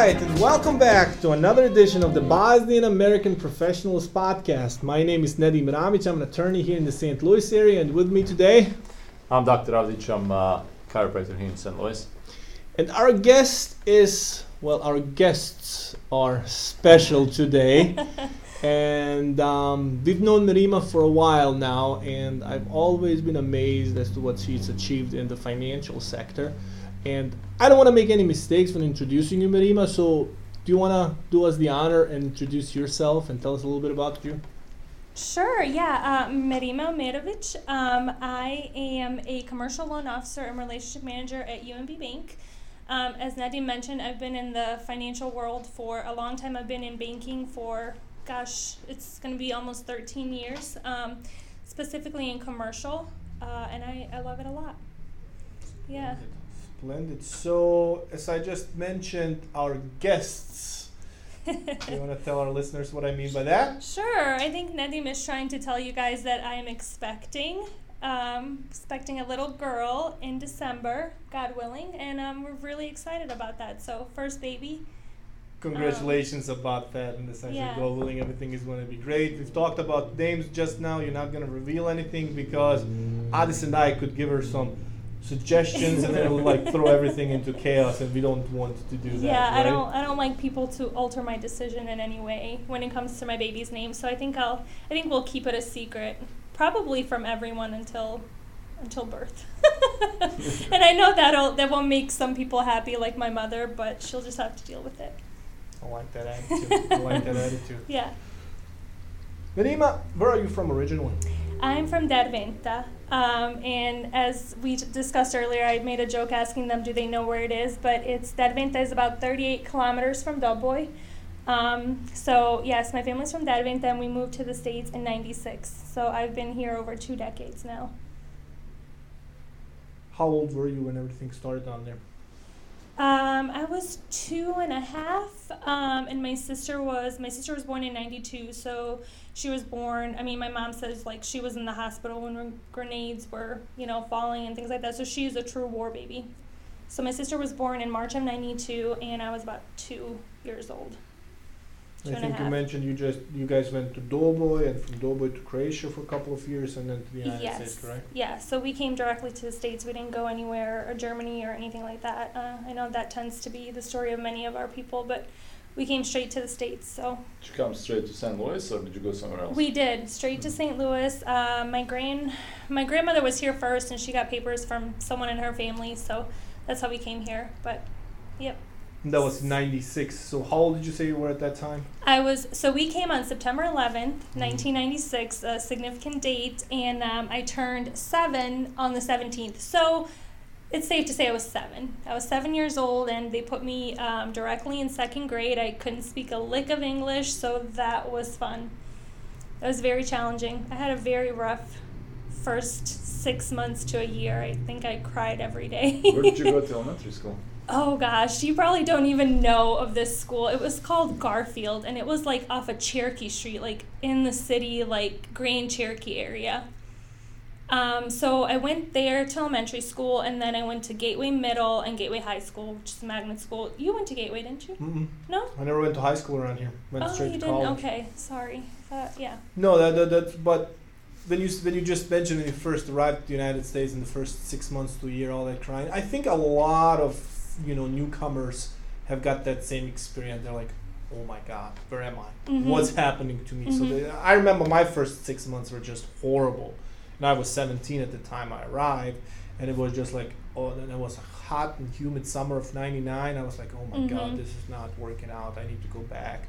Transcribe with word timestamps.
Right, 0.00 0.16
and 0.16 0.40
welcome 0.40 0.78
back 0.78 1.20
to 1.20 1.32
another 1.32 1.64
edition 1.64 2.02
of 2.02 2.14
the 2.14 2.22
Bosnian 2.22 2.84
American 2.84 3.36
Professionals 3.36 4.08
Podcast. 4.08 4.82
My 4.82 5.02
name 5.02 5.24
is 5.24 5.34
Nedim 5.34 5.64
Ramic. 5.64 6.06
I'm 6.06 6.22
an 6.22 6.26
attorney 6.26 6.62
here 6.62 6.78
in 6.78 6.86
the 6.86 6.90
St. 6.90 7.22
Louis 7.22 7.52
area, 7.52 7.82
and 7.82 7.92
with 7.92 8.10
me 8.10 8.22
today, 8.22 8.72
I'm 9.30 9.44
Dr. 9.44 9.72
Avdic. 9.72 10.08
I'm 10.08 10.30
a 10.30 10.64
chiropractor 10.88 11.36
here 11.36 11.48
in 11.48 11.56
St. 11.58 11.78
Louis. 11.78 12.06
and 12.78 12.90
our 12.92 13.12
guest 13.12 13.76
is 13.84 14.42
well, 14.62 14.82
our 14.82 15.00
guests 15.00 15.94
are 16.10 16.46
special 16.46 17.26
today. 17.26 17.94
and 18.62 19.38
um, 19.38 20.00
we've 20.02 20.22
known 20.22 20.46
Marima 20.46 20.82
for 20.82 21.02
a 21.02 21.08
while 21.08 21.52
now, 21.52 22.00
and 22.00 22.42
I've 22.42 22.72
always 22.72 23.20
been 23.20 23.36
amazed 23.36 23.98
as 23.98 24.10
to 24.12 24.20
what 24.20 24.38
she's 24.38 24.70
achieved 24.70 25.12
in 25.12 25.28
the 25.28 25.36
financial 25.36 26.00
sector. 26.00 26.54
And 27.04 27.34
I 27.58 27.68
don't 27.68 27.78
want 27.78 27.88
to 27.88 27.94
make 27.94 28.10
any 28.10 28.24
mistakes 28.24 28.72
when 28.72 28.84
introducing 28.84 29.40
you, 29.40 29.48
Marima. 29.48 29.88
So, 29.88 30.28
do 30.64 30.72
you 30.72 30.78
want 30.78 30.92
to 30.92 31.16
do 31.30 31.44
us 31.44 31.56
the 31.56 31.68
honor 31.68 32.04
and 32.04 32.24
introduce 32.24 32.76
yourself 32.76 33.30
and 33.30 33.40
tell 33.40 33.54
us 33.54 33.62
a 33.62 33.66
little 33.66 33.80
bit 33.80 33.90
about 33.90 34.24
you? 34.24 34.40
Sure, 35.14 35.62
yeah. 35.62 36.26
Uh, 36.28 36.30
Marima 36.30 36.94
Merovic. 36.94 37.56
Um, 37.68 38.12
I 38.20 38.70
am 38.74 39.20
a 39.26 39.42
commercial 39.42 39.86
loan 39.86 40.06
officer 40.06 40.42
and 40.42 40.58
relationship 40.58 41.02
manager 41.02 41.42
at 41.42 41.64
UMB 41.64 41.98
Bank. 41.98 42.38
Um, 42.88 43.14
as 43.14 43.34
Nadim 43.34 43.64
mentioned, 43.64 44.02
I've 44.02 44.18
been 44.18 44.34
in 44.34 44.52
the 44.52 44.80
financial 44.86 45.30
world 45.30 45.66
for 45.66 46.02
a 46.06 46.12
long 46.12 46.36
time. 46.36 46.56
I've 46.56 46.68
been 46.68 46.82
in 46.82 46.96
banking 46.96 47.46
for, 47.46 47.94
gosh, 48.24 48.76
it's 48.88 49.18
going 49.20 49.34
to 49.34 49.38
be 49.38 49.52
almost 49.52 49.86
13 49.86 50.32
years, 50.32 50.76
um, 50.84 51.22
specifically 51.64 52.30
in 52.30 52.40
commercial, 52.40 53.10
uh, 53.40 53.68
and 53.70 53.84
I, 53.84 54.08
I 54.12 54.20
love 54.20 54.40
it 54.40 54.46
a 54.46 54.50
lot. 54.50 54.74
Yeah. 55.88 56.16
Splendid. 56.80 57.22
So, 57.22 58.08
as 58.10 58.30
I 58.30 58.38
just 58.38 58.74
mentioned, 58.74 59.42
our 59.54 59.76
guests. 60.00 60.88
do 61.44 61.52
you 61.52 61.98
want 61.98 62.18
to 62.18 62.24
tell 62.24 62.38
our 62.38 62.50
listeners 62.50 62.90
what 62.90 63.04
I 63.04 63.12
mean 63.12 63.30
by 63.34 63.42
that? 63.42 63.82
Sure. 63.82 64.36
I 64.36 64.48
think 64.48 64.74
Nadim 64.74 65.06
is 65.06 65.22
trying 65.22 65.48
to 65.48 65.58
tell 65.58 65.78
you 65.78 65.92
guys 65.92 66.22
that 66.22 66.42
I 66.42 66.54
am 66.54 66.66
expecting, 66.66 67.66
um, 68.02 68.64
expecting 68.70 69.20
a 69.20 69.28
little 69.28 69.50
girl 69.50 70.16
in 70.22 70.38
December, 70.38 71.12
God 71.30 71.54
willing, 71.54 71.92
and 71.96 72.18
um, 72.18 72.44
we're 72.44 72.52
really 72.52 72.86
excited 72.86 73.30
about 73.30 73.58
that. 73.58 73.82
So 73.82 74.06
first 74.14 74.40
baby. 74.40 74.80
Congratulations 75.60 76.48
about 76.48 76.94
that, 76.94 77.16
and 77.16 77.28
the 77.28 77.34
sense 77.34 77.56
yeah. 77.56 77.72
of 77.72 77.76
God 77.76 77.98
willing, 77.98 78.20
everything 78.20 78.54
is 78.54 78.62
going 78.62 78.80
to 78.80 78.90
be 78.90 78.96
great. 78.96 79.36
We've 79.36 79.52
talked 79.52 79.78
about 79.78 80.16
names 80.16 80.46
just 80.48 80.80
now. 80.80 81.00
You're 81.00 81.12
not 81.12 81.30
going 81.30 81.44
to 81.44 81.50
reveal 81.50 81.90
anything 81.90 82.34
because 82.34 82.86
Addis 83.34 83.64
and 83.64 83.74
I 83.74 83.92
could 83.92 84.16
give 84.16 84.30
her 84.30 84.40
some 84.40 84.74
suggestions, 85.22 86.04
and 86.04 86.14
then 86.14 86.26
it 86.26 86.30
would 86.30 86.44
like 86.44 86.70
throw 86.70 86.86
everything 86.86 87.30
into 87.30 87.52
chaos, 87.52 88.00
and 88.00 88.12
we 88.14 88.20
don't 88.20 88.48
want 88.50 88.76
to 88.90 88.96
do 88.96 89.10
that. 89.10 89.20
yeah, 89.20 89.50
I 89.52 89.62
don't. 89.62 89.94
I 89.94 90.02
don't 90.02 90.16
like 90.16 90.38
people 90.38 90.66
to 90.68 90.86
alter 90.88 91.22
my 91.22 91.36
decision 91.36 91.88
in 91.88 92.00
any 92.00 92.20
way 92.20 92.60
when 92.66 92.82
it 92.82 92.90
comes 92.90 93.18
to 93.20 93.26
my 93.26 93.36
baby's 93.36 93.70
name. 93.70 93.92
So 93.92 94.08
I 94.08 94.14
think 94.14 94.36
I'll. 94.36 94.64
I 94.90 94.94
think 94.94 95.10
we'll 95.10 95.22
keep 95.22 95.46
it 95.46 95.54
a 95.54 95.62
secret, 95.62 96.16
probably 96.54 97.02
from 97.02 97.24
everyone 97.24 97.74
until 97.74 98.22
until 98.82 99.04
birth. 99.04 99.44
and 100.72 100.82
I 100.82 100.92
know 100.92 101.14
that'll 101.14 101.52
that 101.52 101.70
won't 101.70 101.88
make 101.88 102.10
some 102.10 102.34
people 102.34 102.60
happy, 102.60 102.96
like 102.96 103.16
my 103.16 103.30
mother, 103.30 103.66
but 103.66 104.02
she'll 104.02 104.22
just 104.22 104.38
have 104.38 104.56
to 104.56 104.64
deal 104.64 104.82
with 104.82 105.00
it. 105.00 105.12
I 105.82 105.88
like 105.88 106.12
that 106.12 106.26
attitude. 106.26 106.92
I 106.92 106.96
like 106.96 107.24
that 107.24 107.36
attitude. 107.46 107.84
Yeah. 107.88 108.10
Marima, 109.56 109.98
where 110.16 110.30
are 110.30 110.38
you 110.38 110.48
from 110.48 110.70
originally? 110.70 111.14
I'm 111.62 111.86
from 111.86 112.08
Derventa, 112.08 112.84
um, 113.10 113.62
and 113.62 114.14
as 114.14 114.56
we 114.62 114.76
discussed 114.76 115.34
earlier, 115.34 115.64
I 115.64 115.78
made 115.80 116.00
a 116.00 116.06
joke 116.06 116.32
asking 116.32 116.68
them, 116.68 116.82
do 116.82 116.92
they 116.92 117.06
know 117.06 117.26
where 117.26 117.42
it 117.42 117.52
is? 117.52 117.76
But 117.76 118.00
it's 118.00 118.32
Derventa 118.32 118.80
is 118.80 118.92
about 118.92 119.20
38 119.20 119.64
kilometers 119.66 120.22
from 120.22 120.40
Doboj. 120.40 120.88
Um, 121.46 122.06
so 122.14 122.62
yes, 122.64 122.94
my 122.94 123.02
family's 123.02 123.32
from 123.32 123.44
Derventa, 123.44 123.84
and 123.84 123.98
we 123.98 124.08
moved 124.08 124.32
to 124.34 124.44
the 124.44 124.54
states 124.54 124.90
in 124.90 125.04
'96. 125.04 125.82
So 125.92 126.08
I've 126.08 126.34
been 126.34 126.52
here 126.52 126.76
over 126.76 126.96
two 126.96 127.16
decades 127.16 127.64
now. 127.64 127.90
How 130.12 130.26
old 130.26 130.54
were 130.54 130.68
you 130.68 130.82
when 130.82 130.96
everything 130.96 131.32
started 131.32 131.64
down 131.64 131.84
there? 131.84 131.98
Um, 133.00 133.50
I 133.50 133.64
was 133.64 133.96
two 134.10 134.56
and 134.58 134.74
a 134.74 134.80
half, 134.80 135.50
um, 135.64 136.06
and 136.08 136.22
my 136.22 136.34
sister 136.34 136.82
was 136.82 137.18
my 137.18 137.30
sister 137.30 137.54
was 137.54 137.64
born 137.64 137.82
in 137.82 137.94
'92, 137.94 138.52
so 138.52 139.00
she 139.32 139.48
was 139.48 139.62
born. 139.62 140.16
I 140.18 140.22
mean, 140.22 140.38
my 140.38 140.50
mom 140.50 140.74
says 140.74 141.06
like 141.06 141.24
she 141.24 141.40
was 141.40 141.56
in 141.56 141.64
the 141.64 141.72
hospital 141.72 142.20
when 142.20 142.36
re- 142.36 142.52
grenades 142.72 143.26
were 143.32 143.62
you 143.78 143.86
know 143.86 144.02
falling 144.10 144.46
and 144.46 144.54
things 144.54 144.68
like 144.68 144.82
that. 144.82 144.96
So 144.96 145.04
she 145.04 145.24
is 145.24 145.34
a 145.36 145.42
true 145.42 145.66
war 145.66 145.88
baby. 145.88 146.26
So 146.88 147.02
my 147.02 147.10
sister 147.10 147.38
was 147.38 147.54
born 147.54 147.80
in 147.80 147.90
March 147.90 148.14
of 148.14 148.22
'92, 148.22 148.96
and 149.00 149.22
I 149.22 149.30
was 149.30 149.44
about 149.44 149.62
two 149.78 150.18
years 150.44 150.70
old. 150.70 150.94
Two 152.02 152.12
I 152.12 152.14
think 152.14 152.38
you 152.38 152.44
half. 152.44 152.50
mentioned 152.50 152.82
you 152.82 152.94
just 152.94 153.18
you 153.34 153.46
guys 153.46 153.70
went 153.72 153.92
to 153.94 154.00
Doboj 154.00 154.66
and 154.66 154.80
from 154.80 154.94
Doboj 155.00 155.34
to 155.34 155.40
Croatia 155.40 155.90
for 155.90 156.00
a 156.00 156.06
couple 156.06 156.32
of 156.32 156.48
years 156.48 156.76
and 156.78 156.88
then 156.88 157.04
to 157.04 157.12
the 157.12 157.18
United 157.18 157.42
yes. 157.42 157.56
States, 157.56 157.84
right? 157.84 158.02
Yeah. 158.14 158.38
So 158.38 158.58
we 158.58 158.72
came 158.72 158.94
directly 158.94 159.32
to 159.32 159.42
the 159.42 159.52
states. 159.52 159.84
We 159.84 159.92
didn't 159.92 160.12
go 160.12 160.26
anywhere 160.26 160.86
or 160.88 160.94
Germany 160.94 161.44
or 161.44 161.50
anything 161.50 161.82
like 161.82 162.00
that. 162.00 162.32
Uh, 162.34 162.68
I 162.68 162.72
know 162.72 162.88
that 162.88 163.10
tends 163.10 163.40
to 163.40 163.50
be 163.50 163.70
the 163.70 163.82
story 163.82 164.12
of 164.12 164.20
many 164.20 164.46
of 164.46 164.56
our 164.56 164.66
people, 164.66 165.04
but 165.04 165.26
we 165.76 165.86
came 165.86 166.02
straight 166.04 166.30
to 166.32 166.40
the 166.40 166.48
states. 166.48 166.88
So. 166.88 167.18
Did 167.40 167.50
you 167.50 167.54
come 167.54 167.74
straight 167.74 168.06
to 168.06 168.12
St. 168.12 168.38
Louis 168.38 168.72
or 168.72 168.82
did 168.82 168.94
you 168.94 169.00
go 169.00 169.12
somewhere 169.12 169.40
else? 169.40 169.56
We 169.56 169.70
did 169.70 170.08
straight 170.08 170.42
to 170.42 170.50
St. 170.50 170.76
Louis. 170.78 171.22
Uh, 171.24 171.66
my 171.70 171.84
grand, 171.84 172.32
my 172.68 172.84
grandmother 172.84 173.22
was 173.22 173.40
here 173.40 173.52
first, 173.54 173.90
and 173.90 174.00
she 174.00 174.12
got 174.12 174.30
papers 174.30 174.64
from 174.64 174.94
someone 174.98 175.28
in 175.28 175.38
her 175.38 175.52
family, 175.52 175.94
so 175.94 176.26
that's 176.66 176.80
how 176.80 176.88
we 176.88 176.98
came 176.98 177.20
here. 177.22 177.50
But, 177.62 177.86
yep, 178.38 178.56
And 178.56 178.69
that 179.04 179.20
was 179.20 179.42
'96. 179.42 180.18
So 180.18 180.42
how 180.42 180.56
old 180.56 180.76
did 180.76 180.86
you 180.86 180.92
say 180.92 181.06
you 181.06 181.16
were 181.16 181.28
at 181.28 181.40
that 181.40 181.56
time? 181.56 181.84
I 182.04 182.20
was. 182.20 182.48
So 182.52 182.70
we 182.70 182.88
came 182.88 183.10
on 183.10 183.24
September 183.24 183.64
eleventh, 183.64 184.24
nineteen 184.36 184.74
ninety 184.74 184.98
six, 184.98 185.42
a 185.42 185.58
significant 185.58 186.22
date, 186.22 186.64
and 186.70 187.02
um, 187.02 187.28
I 187.30 187.42
turned 187.42 187.96
seven 187.96 188.72
on 188.76 188.94
the 188.94 189.00
seventeenth. 189.00 189.60
So. 189.60 190.08
It's 190.72 190.86
safe 190.86 191.04
to 191.06 191.12
say 191.12 191.26
I 191.26 191.32
was 191.32 191.44
seven. 191.44 191.96
I 192.06 192.14
was 192.14 192.28
seven 192.28 192.54
years 192.54 192.78
old, 192.78 193.08
and 193.08 193.32
they 193.32 193.42
put 193.42 193.64
me 193.64 193.96
um, 193.96 194.30
directly 194.30 194.80
in 194.80 194.88
second 194.88 195.26
grade. 195.26 195.58
I 195.58 195.72
couldn't 195.72 196.02
speak 196.02 196.30
a 196.30 196.38
lick 196.38 196.70
of 196.70 196.80
English, 196.80 197.32
so 197.32 197.66
that 197.72 198.12
was 198.12 198.36
fun. 198.36 198.70
That 199.58 199.66
was 199.66 199.80
very 199.80 200.04
challenging. 200.04 200.66
I 200.70 200.76
had 200.76 200.92
a 200.92 200.96
very 200.96 201.32
rough 201.32 201.78
first 202.42 202.86
six 203.22 203.52
months 203.52 203.84
to 203.84 203.98
a 203.98 204.04
year. 204.04 204.40
I 204.40 204.54
think 204.54 204.84
I 204.84 204.96
cried 204.98 205.40
every 205.40 205.68
day. 205.68 206.00
Where 206.02 206.22
did 206.22 206.38
you 206.38 206.44
go 206.44 206.60
to 206.60 206.74
elementary 206.74 207.12
school? 207.12 207.36
Oh 207.68 207.96
gosh, 207.96 208.42
you 208.42 208.54
probably 208.54 208.82
don't 208.82 209.06
even 209.06 209.40
know 209.40 209.76
of 209.76 209.94
this 209.94 210.18
school. 210.18 210.48
It 210.48 210.60
was 210.60 210.80
called 210.80 211.20
Garfield, 211.20 211.84
and 211.84 211.96
it 211.96 212.04
was 212.04 212.26
like 212.26 212.44
off 212.50 212.68
of 212.68 212.80
Cherokee 212.80 213.28
Street, 213.28 213.62
like 213.62 213.84
in 214.02 214.24
the 214.24 214.32
city, 214.32 214.82
like 214.82 215.32
Grand 215.32 215.70
Cherokee 215.70 216.16
area. 216.16 216.64
Um, 217.68 218.10
so 218.10 218.42
I 218.42 218.56
went 218.56 218.92
there 218.92 219.24
to 219.24 219.38
elementary 219.38 219.80
school, 219.80 220.20
and 220.20 220.42
then 220.42 220.56
I 220.56 220.64
went 220.64 220.82
to 220.84 220.94
Gateway 220.94 221.30
Middle 221.30 221.80
and 221.80 221.96
Gateway 221.96 222.18
High 222.18 222.40
School, 222.40 222.74
which 222.74 222.90
is 222.90 223.02
a 223.04 223.06
magnet 223.06 223.38
school. 223.38 223.72
You 223.78 223.94
went 223.94 224.08
to 224.08 224.14
Gateway, 224.14 224.42
didn't 224.42 224.68
you? 224.68 224.74
Mm-mm. 224.74 225.06
No. 225.28 225.48
I 225.56 225.62
never 225.62 225.80
went 225.80 225.94
to 225.94 226.00
high 226.00 226.16
school 226.16 226.38
around 226.38 226.56
here. 226.58 226.72
Went 226.90 227.04
oh, 227.04 227.12
straight 227.12 227.28
you 227.28 227.34
to 227.34 227.38
didn't. 227.38 227.54
college. 227.54 227.78
Okay, 227.78 228.06
sorry. 228.16 228.64
Uh, 228.90 229.08
yeah. 229.16 229.36
No, 229.54 229.78
that, 229.78 229.94
that 229.94 230.10
that's 230.10 230.34
but 230.34 230.74
when 231.28 231.40
you 231.40 231.48
when 231.62 231.74
you 231.74 231.80
just 231.82 232.10
mentioned 232.10 232.38
when 232.40 232.46
you 232.48 232.52
first 232.54 232.88
arrived 232.88 233.22
to 233.22 233.26
the 233.28 233.32
United 233.34 233.64
States 233.66 233.92
in 233.92 234.00
the 234.00 234.06
first 234.06 234.46
six 234.48 234.70
months 234.70 234.94
to 234.96 235.06
a 235.08 235.10
year, 235.10 235.30
all 235.30 235.44
that 235.46 235.60
crying. 235.62 235.90
I 235.92 236.00
think 236.00 236.26
a 236.26 236.34
lot 236.34 237.00
of 237.00 237.20
you 237.66 237.74
know 237.74 237.86
newcomers 237.86 238.72
have 239.06 239.22
got 239.22 239.44
that 239.44 239.64
same 239.64 239.86
experience. 239.86 240.44
They're 240.44 240.52
like, 240.52 240.70
oh 241.14 241.24
my 241.24 241.38
god, 241.46 241.72
where 241.88 242.02
am 242.02 242.16
I? 242.18 242.50
Mhm. 242.50 242.64
What's 242.66 242.94
happening 242.94 243.44
to 243.46 243.54
me? 243.54 243.70
So 243.72 243.84
Mhm. 243.84 243.90
they, 243.90 244.10
I 244.10 244.34
remember 244.34 244.64
my 244.66 244.84
first 244.84 245.24
six 245.24 245.46
months 245.46 245.70
were 245.70 245.80
just 245.80 246.06
horrible. 246.20 246.74
And 247.18 247.26
I 247.26 247.32
was 247.34 247.50
17 247.50 248.00
at 248.00 248.12
the 248.12 248.18
time 248.18 248.50
I 248.52 248.64
arrived, 248.64 249.18
and 249.58 249.68
it 249.68 249.76
was 249.76 249.92
just 249.92 250.14
like, 250.14 250.30
oh, 250.56 250.72
then 250.74 250.90
it 250.90 250.96
was 250.96 251.18
a 251.18 251.20
hot 251.20 251.78
and 251.78 251.88
humid 251.94 252.26
summer 252.26 252.56
of 252.56 252.72
'99. 252.74 253.36
I 253.36 253.42
was 253.42 253.58
like, 253.58 253.72
oh 253.74 253.84
my 253.94 254.06
god, 254.06 254.32
Mhm. 254.32 254.36
this 254.38 254.48
is 254.48 254.68
not 254.70 254.90
working 254.98 255.30
out. 255.30 255.58
I 255.58 255.66
need 255.66 255.82
to 255.82 255.88
go 255.88 256.00
back. 256.00 256.44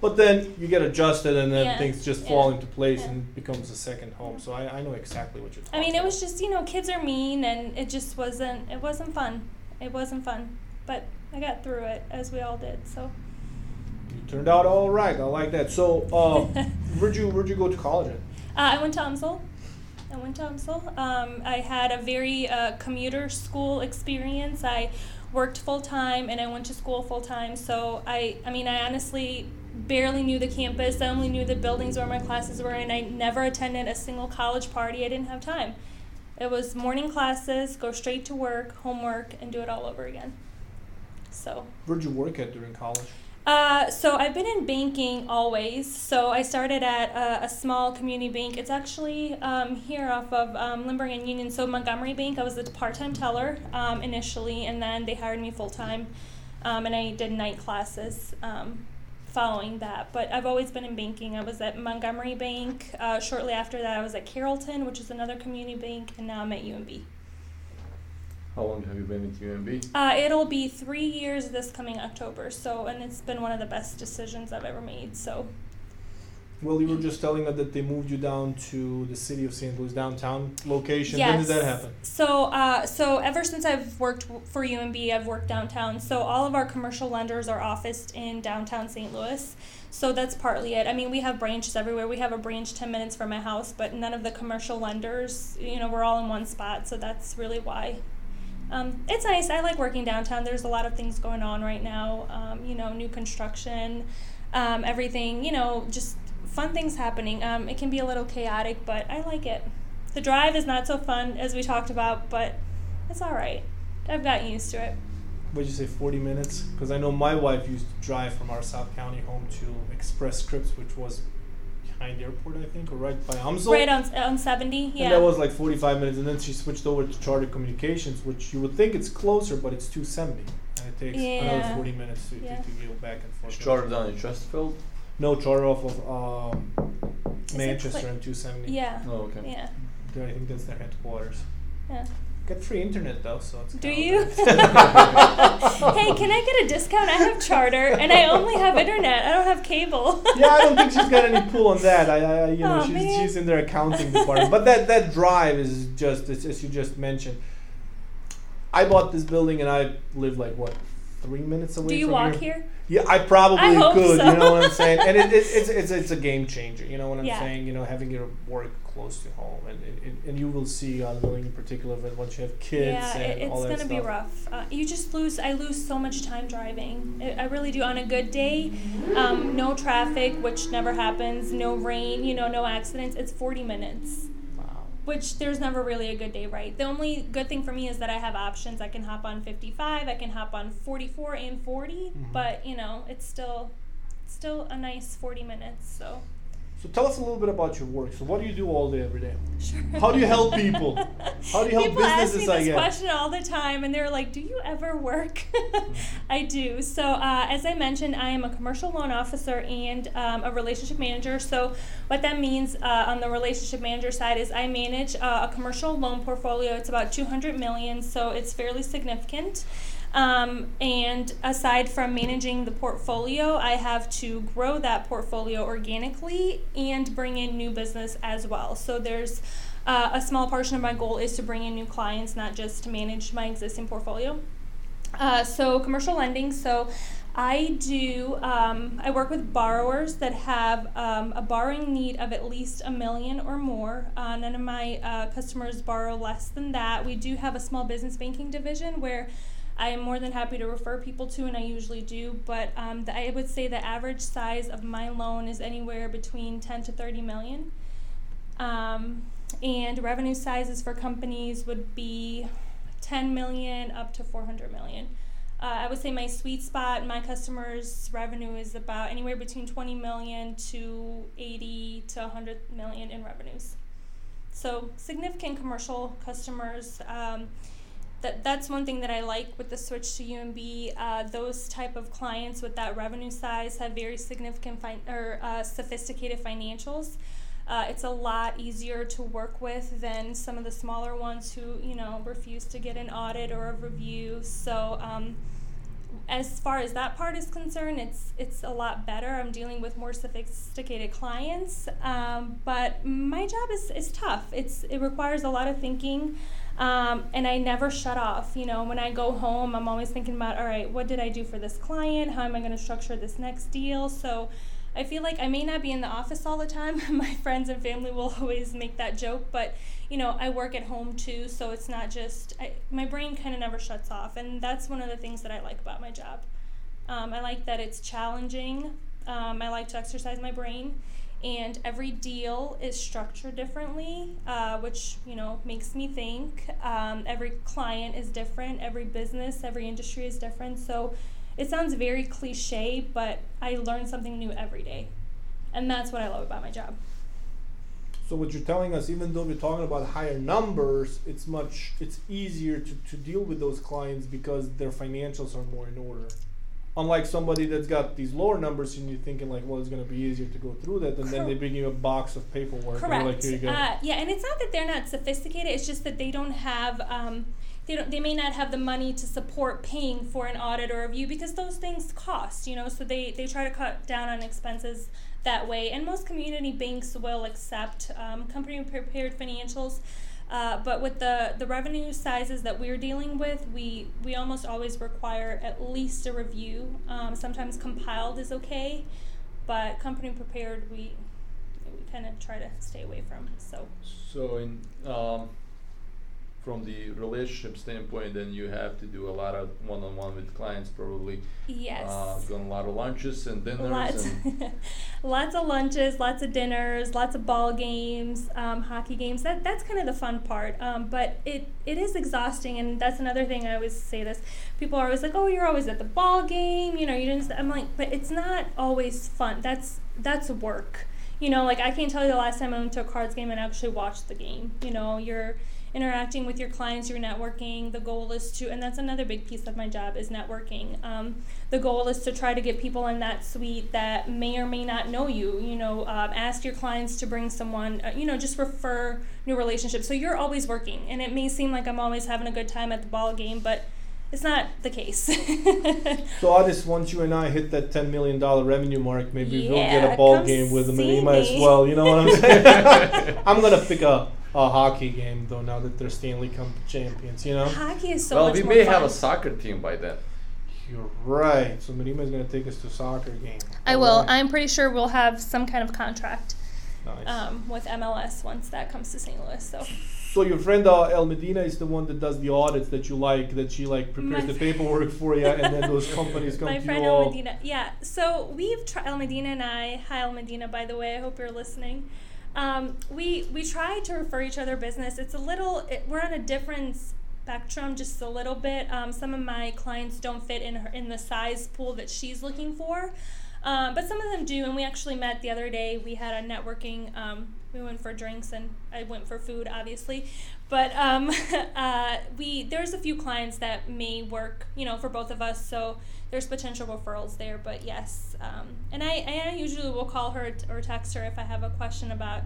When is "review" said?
293.74-294.40, 371.06-371.26, 386.32-386.98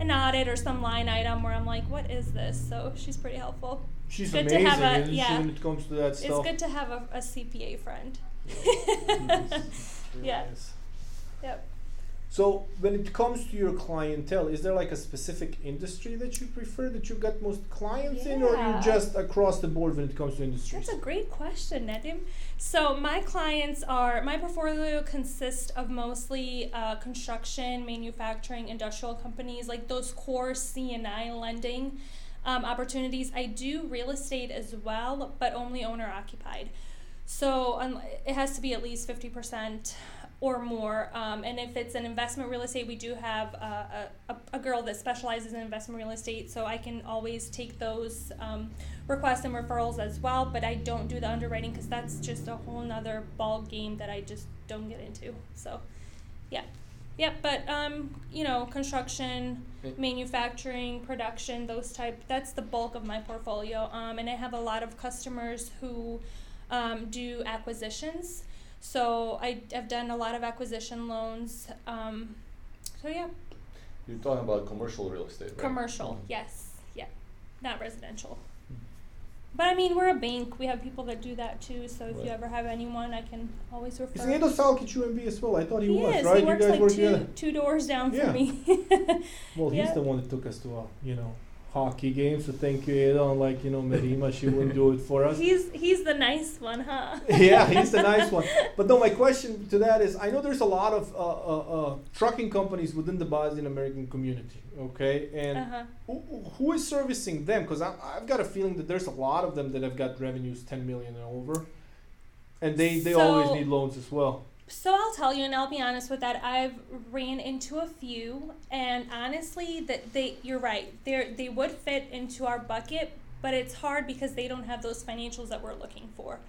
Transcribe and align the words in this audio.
an 0.00 0.10
audit 0.10 0.48
or 0.48 0.56
some 0.56 0.82
line 0.82 1.08
item 1.08 1.42
where 1.42 1.52
I'm 1.52 1.66
like, 1.66 1.84
what 1.90 2.10
is 2.10 2.32
this? 2.32 2.62
So 2.68 2.92
she's 2.96 3.16
pretty 3.16 3.36
helpful. 3.36 3.86
She's 4.08 4.30
good 4.30 4.48
to 4.48 4.56
amazing, 4.56 4.66
have 4.66 5.08
a- 5.08 5.10
yeah. 5.10 5.38
when 5.38 5.50
it 5.50 5.60
comes 5.60 5.86
to 5.86 5.94
that 5.94 6.12
It's 6.12 6.20
good 6.20 6.58
to 6.60 6.68
have 6.68 6.90
a, 6.90 7.08
a 7.12 7.18
CPA 7.18 7.78
friend. 7.80 8.18
Yeah. 10.22 10.44
Yep. 11.42 11.68
So 12.36 12.66
when 12.80 12.94
it 12.94 13.14
comes 13.14 13.46
to 13.46 13.56
your 13.56 13.72
clientele, 13.72 14.48
is 14.48 14.60
there 14.60 14.74
like 14.74 14.92
a 14.92 14.96
specific 14.96 15.56
industry 15.64 16.16
that 16.16 16.38
you 16.38 16.46
prefer 16.48 16.90
that 16.90 17.08
you've 17.08 17.18
got 17.18 17.40
most 17.40 17.62
clients 17.70 18.26
in, 18.26 18.42
or 18.42 18.50
you 18.50 18.58
Yeah. 18.58 18.82
just 18.84 19.16
across 19.16 19.60
the 19.60 19.68
board 19.68 19.96
when 19.96 20.10
it 20.10 20.14
comes 20.14 20.36
to 20.36 20.44
industries? 20.44 20.84
That's 20.84 20.98
a 20.98 21.00
great 21.00 21.30
question, 21.30 21.86
Nedim. 21.86 22.18
So 22.58 22.94
my 22.94 23.20
clients 23.20 23.82
are 23.84 24.22
my 24.22 24.36
portfolio 24.36 25.02
consists 25.02 25.70
of 25.70 25.88
mostly 25.88 26.70
uh, 26.74 26.96
construction, 26.96 27.86
manufacturing, 27.86 28.68
industrial 28.68 29.14
companies, 29.14 29.66
like 29.66 29.88
those 29.88 30.12
core 30.12 30.54
C 30.54 30.92
and 30.92 31.06
I 31.06 31.32
lending 31.32 31.98
um, 32.44 32.66
opportunities. 32.66 33.32
I 33.34 33.46
do 33.46 33.86
real 33.86 34.10
estate 34.10 34.50
as 34.50 34.76
well, 34.84 35.34
but 35.38 35.54
only 35.54 35.82
owner 35.86 36.12
occupied. 36.14 36.68
So 37.28 37.80
um, 37.80 38.00
it 38.24 38.34
has 38.34 38.54
to 38.56 38.60
be 38.60 38.74
at 38.74 38.82
least 38.82 39.06
fifty 39.06 39.30
percent 39.30 39.96
or 40.40 40.60
more. 40.60 41.10
Um, 41.14 41.44
and 41.44 41.58
if 41.58 41.76
it's 41.76 41.94
an 41.94 42.04
investment 42.04 42.50
real 42.50 42.62
estate, 42.62 42.86
we 42.86 42.96
do 42.96 43.14
have 43.14 43.54
a, 43.54 44.10
a, 44.28 44.36
a 44.52 44.58
girl 44.58 44.82
that 44.82 44.96
specializes 44.96 45.54
in 45.54 45.60
investment 45.60 45.98
real 45.98 46.10
estate, 46.10 46.50
so 46.50 46.66
I 46.66 46.76
can 46.76 47.02
always 47.06 47.48
take 47.48 47.78
those 47.78 48.32
um, 48.38 48.70
requests 49.08 49.44
and 49.44 49.54
referrals 49.54 49.98
as 49.98 50.20
well. 50.20 50.44
But 50.44 50.62
I 50.62 50.74
don't 50.74 51.08
do 51.08 51.20
the 51.20 51.28
underwriting 51.28 51.70
because 51.70 51.88
that's 51.88 52.18
just 52.20 52.48
a 52.48 52.56
whole 52.56 52.82
nother 52.82 53.24
ball 53.38 53.62
game 53.62 53.96
that 53.96 54.10
I 54.10 54.20
just 54.20 54.46
don't 54.68 54.88
get 54.88 55.00
into. 55.00 55.34
So, 55.54 55.80
yeah. 56.50 56.62
Yep, 57.18 57.36
but 57.40 57.66
um, 57.66 58.14
you 58.30 58.44
know, 58.44 58.66
construction, 58.66 59.64
manufacturing, 59.96 61.00
production, 61.00 61.66
those 61.66 61.92
type. 61.92 62.22
That's 62.28 62.52
the 62.52 62.60
bulk 62.60 62.94
of 62.94 63.06
my 63.06 63.20
portfolio. 63.20 63.88
Um, 63.90 64.18
and 64.18 64.28
I 64.28 64.34
have 64.34 64.52
a 64.52 64.60
lot 64.60 64.82
of 64.82 64.98
customers 64.98 65.70
who 65.80 66.20
um, 66.70 67.06
do 67.06 67.42
acquisitions. 67.46 68.44
So 68.80 69.38
I, 69.42 69.62
I've 69.74 69.88
done 69.88 70.10
a 70.10 70.16
lot 70.16 70.34
of 70.34 70.42
acquisition 70.44 71.08
loans. 71.08 71.68
Um, 71.86 72.36
so 73.02 73.08
yeah, 73.08 73.26
You're 74.06 74.18
talking 74.18 74.44
about 74.44 74.66
commercial 74.66 75.10
real 75.10 75.26
estate, 75.26 75.48
right? 75.50 75.58
commercial, 75.58 76.20
yes, 76.28 76.70
yeah, 76.94 77.06
not 77.62 77.80
residential. 77.80 78.38
But 79.54 79.68
I 79.68 79.74
mean, 79.74 79.96
we're 79.96 80.10
a 80.10 80.14
bank. 80.14 80.58
We 80.58 80.66
have 80.66 80.82
people 80.82 81.04
that 81.04 81.22
do 81.22 81.34
that 81.36 81.62
too. 81.62 81.88
So 81.88 82.04
if 82.06 82.16
you 82.22 82.30
ever 82.30 82.46
have 82.46 82.66
anyone, 82.66 83.14
I 83.14 83.22
can 83.22 83.48
always 83.72 83.98
refer. 83.98 84.22
Is 84.22 84.28
Edo 84.28 84.50
Salk 84.50 84.82
at 84.82 84.88
UMB 84.88 85.26
as 85.26 85.40
well? 85.40 85.56
I 85.56 85.64
thought 85.64 85.80
he, 85.82 85.88
He 85.88 85.94
was, 85.98 86.14
is. 86.16 86.24
right? 86.26 86.40
He 86.40 86.44
works 86.44 86.60
you 86.62 86.68
guys 86.68 86.70
like 86.72 86.80
work 86.80 86.90
two, 86.90 86.96
together. 86.96 87.26
two 87.34 87.52
doors 87.52 87.86
down 87.86 88.12
Yeah. 88.12 88.24
from 88.24 88.32
me. 88.34 88.60
Well, 89.56 89.70
he's 89.70 89.78
Yeah. 89.86 89.94
the 89.94 90.02
one 90.02 90.18
that 90.18 90.28
took 90.28 90.44
us 90.44 90.58
to 90.58 90.76
a, 90.76 90.84
you 91.02 91.14
know, 91.14 91.34
hockey 91.72 92.10
game. 92.10 92.40
So 92.40 92.52
thank 92.52 92.86
you, 92.86 92.94
Edo. 92.94 93.32
Unlike 93.32 93.64
you 93.64 93.70
know, 93.70 93.82
Merima, 93.82 94.32
she 94.32 94.48
wouldn't 94.48 94.74
do 94.74 94.92
it 94.92 95.00
for 95.00 95.24
us. 95.24 95.36
he's 95.38 95.70
he's 95.72 96.04
the 96.04 96.14
nice 96.14 96.58
one, 96.60 96.80
huh? 96.80 97.18
yeah, 97.28 97.66
he's 97.68 97.90
the 97.90 98.02
nice 98.02 98.30
one. 98.32 98.44
But 98.76 98.86
no, 98.86 98.98
my 98.98 99.10
question 99.10 99.68
to 99.68 99.78
that 99.78 100.00
is, 100.00 100.16
I 100.16 100.30
know 100.30 100.40
there's 100.40 100.60
a 100.60 100.64
lot 100.80 100.92
of 100.94 101.14
uh, 101.14 101.18
uh, 101.18 101.58
uh, 101.92 101.96
trucking 102.14 102.50
companies 102.50 102.94
within 102.94 103.18
the 103.18 103.24
Bosnian 103.26 103.66
American 103.66 104.06
community. 104.06 104.60
Okay, 104.78 105.28
and 105.34 105.58
Uh-huh. 105.58 105.82
who, 106.06 106.14
who 106.56 106.72
is 106.72 106.86
servicing 106.86 107.44
them? 107.46 107.62
Because 107.62 107.80
I've 107.82 108.26
got 108.26 108.40
a 108.40 108.44
feeling 108.44 108.76
that 108.76 108.86
there's 108.88 109.06
a 109.06 109.10
lot 109.26 109.44
of 109.44 109.54
them 109.54 109.72
that 109.72 109.82
have 109.82 109.96
got 109.96 110.20
revenues 110.20 110.62
10 110.64 110.86
million 110.86 111.14
and 111.14 111.24
over, 111.24 111.64
and 112.60 112.76
they 112.76 113.00
they 113.00 113.14
always 113.14 113.50
need 113.52 113.66
loans 113.66 113.96
as 113.96 114.10
well. 114.12 114.44
So 114.68 114.92
I'll 114.94 115.14
tell 115.14 115.32
you, 115.32 115.44
and 115.44 115.54
I'll 115.54 115.70
be 115.70 115.80
honest 115.80 116.10
with 116.10 116.20
that. 116.20 116.42
I've 116.42 116.74
ran 117.12 117.38
into 117.38 117.78
a 117.78 117.86
few, 117.86 118.52
and 118.70 119.06
honestly, 119.12 119.80
that 119.82 120.12
they 120.12 120.38
you're 120.42 120.58
right. 120.58 120.92
They 121.04 121.32
they 121.36 121.48
would 121.48 121.70
fit 121.70 122.08
into 122.10 122.46
our 122.46 122.58
bucket, 122.58 123.12
but 123.42 123.54
it's 123.54 123.74
hard 123.74 124.06
because 124.06 124.34
they 124.34 124.48
don't 124.48 124.64
have 124.64 124.82
those 124.82 125.04
financials 125.04 125.48
that 125.50 125.62
we're 125.62 125.74
looking 125.74 126.08
for. 126.16 126.40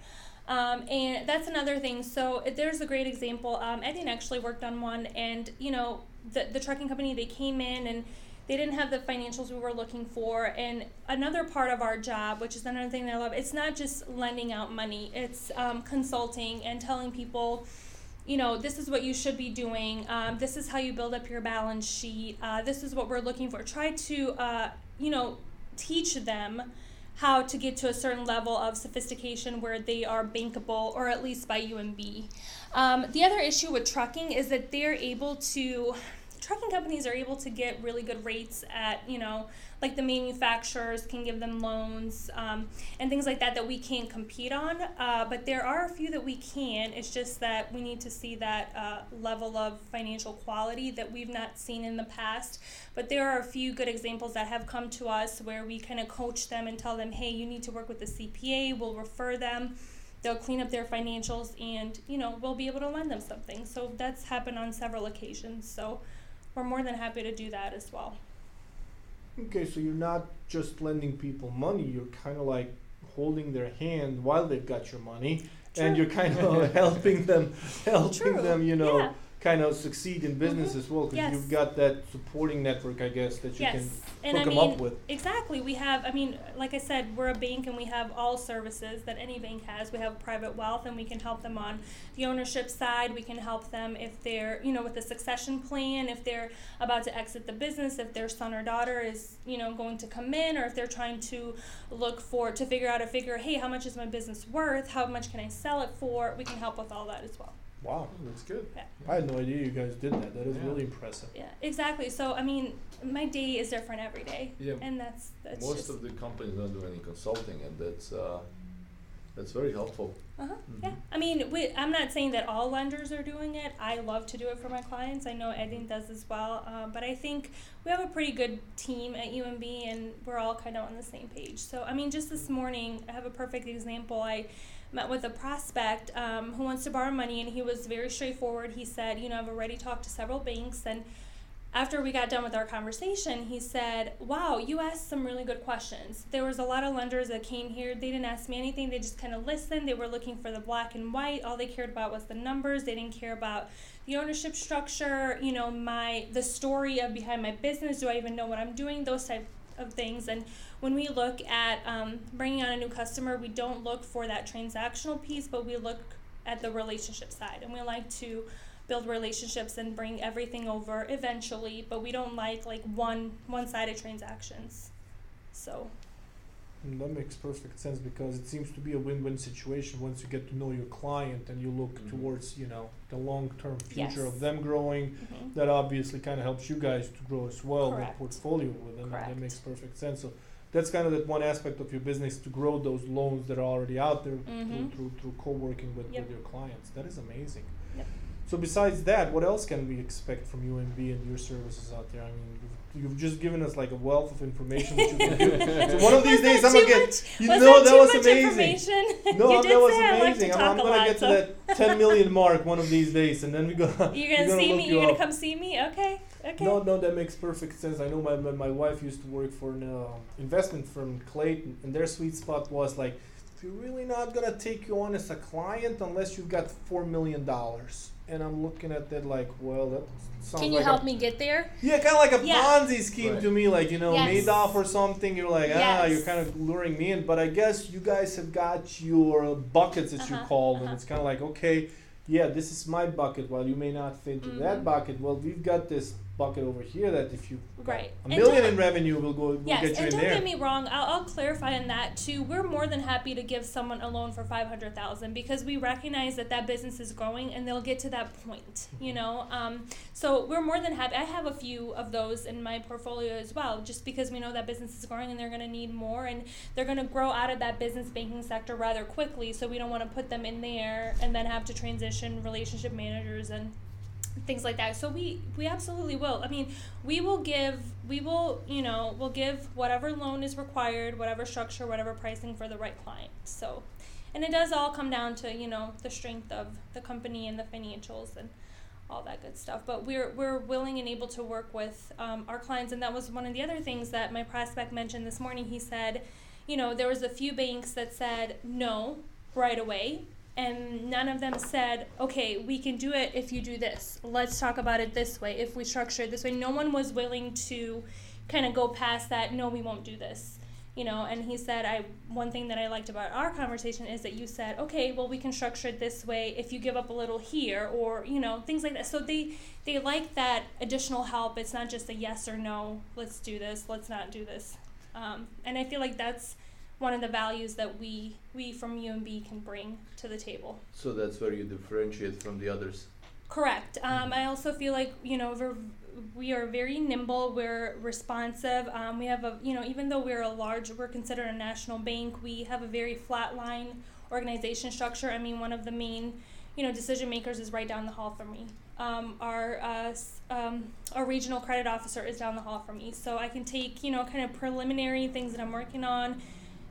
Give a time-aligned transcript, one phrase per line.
[0.48, 2.02] Um, and that's another thing.
[2.02, 3.56] So there's a great example.
[3.56, 7.86] Um, actually worked on one, and you know the the trucking company they came in
[7.86, 8.04] and
[8.48, 10.54] they didn't have the financials we were looking for.
[10.56, 13.76] And another part of our job, which is another thing that I love, it's not
[13.76, 15.12] just lending out money.
[15.14, 17.66] It's um, consulting and telling people
[18.28, 20.04] you know, this is what you should be doing.
[20.06, 22.36] Um, this is how you build up your balance sheet.
[22.42, 23.62] Uh, this is what we're looking for.
[23.62, 25.38] Try to, uh, you know,
[25.78, 26.62] teach them
[27.16, 31.24] how to get to a certain level of sophistication where they are bankable or at
[31.24, 32.24] least by UMB.
[32.74, 35.94] Um, the other issue with trucking is that they're able to
[36.40, 39.48] trucking companies are able to get really good rates at you know
[39.80, 42.68] like the manufacturers can give them loans um,
[42.98, 46.10] and things like that that we can't compete on uh, but there are a few
[46.10, 46.92] that we can.
[46.92, 51.28] It's just that we need to see that uh, level of financial quality that we've
[51.28, 52.60] not seen in the past.
[52.94, 56.00] But there are a few good examples that have come to us where we kind
[56.00, 58.94] of coach them and tell them hey you need to work with the cpa we'll
[58.94, 59.76] refer them.
[60.22, 63.64] They'll clean up their financials and you know we'll be able to lend them something.
[63.66, 65.70] So that's happened on several occasions.
[65.70, 66.00] So
[66.58, 68.16] we're more than happy to do that as well.
[69.38, 72.74] Okay, so you're not just lending people money, you're kind of like
[73.14, 75.84] holding their hand while they've got your money True.
[75.84, 78.42] and you're kind of helping them helping True.
[78.42, 80.78] them, you know, yeah kind of succeed in business mm-hmm.
[80.78, 81.32] as well because yes.
[81.32, 83.72] you've got that supporting network i guess that you yes.
[83.72, 83.90] can
[84.24, 84.94] and hook I them mean, up with.
[85.08, 85.60] exactly.
[85.60, 89.02] We have i mean like i said we're a bank and we have all services
[89.04, 89.92] that any bank has.
[89.92, 91.78] We have private wealth and we can help them on
[92.16, 93.14] the ownership side.
[93.14, 97.04] We can help them if they're you know with the succession plan if they're about
[97.04, 100.34] to exit the business if their son or daughter is you know going to come
[100.34, 101.54] in or if they're trying to
[101.90, 104.90] look for to figure out a figure hey how much is my business worth?
[104.90, 106.34] How much can i sell it for?
[106.36, 108.66] We can help with all that as well Wow, that's good.
[108.74, 108.82] Yeah.
[109.08, 110.34] I had no idea you guys did that.
[110.34, 110.64] That is Yeah.
[110.66, 111.28] really impressive.
[111.34, 112.10] Yeah, exactly.
[112.10, 114.74] So I mean, my day is different every day, Yeah.
[114.80, 118.40] and that's that's Most just of the companies don't do any consulting, and that's uh,
[119.36, 120.16] that's very helpful.
[120.40, 120.52] Uh-huh.
[120.72, 120.82] Mhm.
[120.82, 120.90] Yeah.
[121.12, 123.72] I mean, we, I'm not saying that all lenders are doing it.
[123.78, 125.26] I love to do it for my clients.
[125.26, 126.64] I know Edin does as well.
[126.66, 127.52] Um, but I think
[127.84, 131.02] we have a pretty good team at UMB and we're all kind of on the
[131.04, 131.58] same page.
[131.60, 134.20] So, I mean, just this morning, I have a perfect example.
[134.22, 134.46] I
[134.92, 138.72] met with a prospect um, who wants to borrow money and he was very straightforward.
[138.72, 141.04] He said, you know, I've already talked to several banks and
[141.74, 145.62] after we got done with our conversation, he said, Wow, you asked some really good
[145.64, 146.24] questions.
[146.30, 147.94] There was a lot of lenders that came here.
[147.94, 148.88] They didn't ask me anything.
[148.88, 149.86] They just kind of listened.
[149.86, 151.44] They were looking for the black and white.
[151.44, 152.84] All they cared about was the numbers.
[152.84, 153.70] They didn't care about
[154.06, 158.00] the ownership structure, you know, my the story of behind my business.
[158.00, 159.04] Do I even know what I'm doing?
[159.04, 159.46] Those type
[159.76, 160.28] of things.
[160.28, 160.44] And
[160.80, 164.46] when we look at um, bringing on a new customer, we don't look for that
[164.46, 166.00] transactional piece, but we look
[166.46, 167.60] at the relationship side.
[167.62, 168.44] And we like to
[168.88, 174.90] build relationships and bring everything over eventually but we don't like like one one-sided transactions
[175.52, 175.88] so
[176.84, 180.28] and that makes perfect sense because it seems to be a win-win situation once you
[180.28, 182.10] get to know your client and you look mm-hmm.
[182.10, 184.34] towards you know the long-term future yes.
[184.34, 185.52] of them growing mm-hmm.
[185.54, 188.12] that obviously kind of helps you guys to grow as well Correct.
[188.12, 189.28] the portfolio with them Correct.
[189.28, 190.32] that makes perfect sense so
[190.72, 193.62] that's kind of that one aspect of your business to grow those loans that are
[193.62, 194.88] already out there mm-hmm.
[194.88, 196.22] through, through, through co-working with, yep.
[196.22, 197.64] with your clients that is amazing
[197.96, 198.06] yep.
[198.48, 202.22] So besides that, what else can we expect from UMB and your services out there?
[202.22, 202.58] I mean,
[202.94, 205.90] you've, you've just given us like a wealth of information that you can.
[205.90, 207.24] So one of these days, I'm gonna get.
[207.38, 209.38] You was know that, that was amazing.
[209.38, 210.54] No, that was amazing.
[210.54, 211.28] I'm, I'm, gonna lot, get so.
[211.28, 213.84] to that 10 million mark one of these days, and then we go.
[214.14, 214.86] You're gonna, gonna see me.
[214.86, 215.82] You You're gonna come see me.
[215.88, 216.18] Okay.
[216.44, 216.64] Okay.
[216.64, 218.00] No, no, that makes perfect sense.
[218.00, 220.06] I know my my, my wife used to work for an uh,
[220.38, 223.18] investment firm, Clayton, and their sweet spot was like,
[223.56, 227.04] if you're really not gonna take you on as a client unless you've got four
[227.04, 230.02] million dollars and I'm looking at that like, well, that
[230.42, 231.70] sounds Can you like help a, me get there?
[231.82, 232.62] Yeah, kind of like a Yeah.
[232.62, 233.42] Ponzi scheme Right.
[233.42, 234.44] to me, like you know, Yes.
[234.46, 235.34] Madoff or something.
[235.36, 236.10] You're like, ah, Yes.
[236.10, 237.24] you're kind of luring me in.
[237.26, 240.84] But I guess you guys have got your buckets, as you Uh-huh, call them.
[240.84, 240.94] uh-huh.
[240.94, 241.88] It's kind of like, okay,
[242.26, 243.48] yeah, this is my bucket.
[243.50, 244.84] While you may not fit into that Mhm.
[244.84, 248.12] bucket, well, we've got this bucket over here that if you Right.
[248.24, 250.34] a million in revenue, we'll go, we'll Yes, get you and in don't there.
[250.34, 250.86] get me wrong.
[250.90, 252.42] I'll, I'll clarify on that too.
[252.44, 255.76] We're more than happy to give someone a loan for five hundred thousand because we
[255.78, 258.86] recognize that that business is growing and they'll get to that point.
[259.00, 261.16] You know, um, so we're more than happy.
[261.16, 264.52] I have a few of those in my portfolio as well, just because we know
[264.52, 266.44] that business is growing and they're going to need more and
[266.76, 269.52] they're going to grow out of that business banking sector rather quickly.
[269.52, 272.92] So we don't want to put them in there and then have to transition relationship
[272.92, 273.72] managers and
[274.46, 274.96] things like that.
[274.96, 276.42] So we we absolutely will.
[276.44, 276.74] I mean,
[277.04, 281.86] we will give we will, you know, we'll give whatever loan is required, whatever structure,
[281.86, 283.30] whatever pricing for the right client.
[283.44, 283.82] So
[284.34, 287.58] and it does all come down to you know the strength of the company and
[287.58, 288.48] the financials and
[289.10, 289.82] all that good stuff.
[289.86, 293.30] But we're we're willing and able to work with um, our clients, and that was
[293.30, 295.66] one of the other things that my prospect mentioned this morning.
[295.66, 296.22] He said,
[296.66, 299.18] you know, there was a few banks that said no
[299.54, 300.22] right away,
[300.58, 304.18] and none of them said, okay, we can do it if you do this.
[304.24, 305.52] Let's talk about it this way.
[305.52, 308.02] If we structure it this way, no one was willing to
[308.48, 309.54] kind of go past that.
[309.54, 310.58] No, we won't do this
[310.98, 314.22] you know and he said i one thing that i liked about our conversation is
[314.22, 317.08] that you said okay well we can structure it this way if you give up
[317.08, 319.52] a little here or you know things like that so they
[319.84, 323.84] they like that additional help it's not just a yes or no let's do this
[323.88, 324.76] let's not do this
[325.14, 326.56] um, and i feel like that's
[326.98, 331.12] one of the values that we we from umb can bring to the table So
[331.12, 333.06] that's where you differentiate from the others.
[333.48, 333.96] Correct.
[334.02, 335.74] Um, I also feel like you know we're,
[336.34, 337.52] we are very nimble.
[337.54, 338.88] We're responsive.
[338.92, 341.98] Um, we have a you know even though we're a large, we're considered a national
[341.98, 342.42] bank.
[342.42, 345.30] We have a very flat line organization structure.
[345.30, 346.42] I mean, one of the main
[346.76, 348.66] you know decision makers is right down the hall from me.
[348.98, 350.14] Um, our uh,
[350.50, 350.84] um,
[351.14, 354.10] our regional credit officer is down the hall from me, so I can take you
[354.10, 356.42] know kind of preliminary things that I'm working on.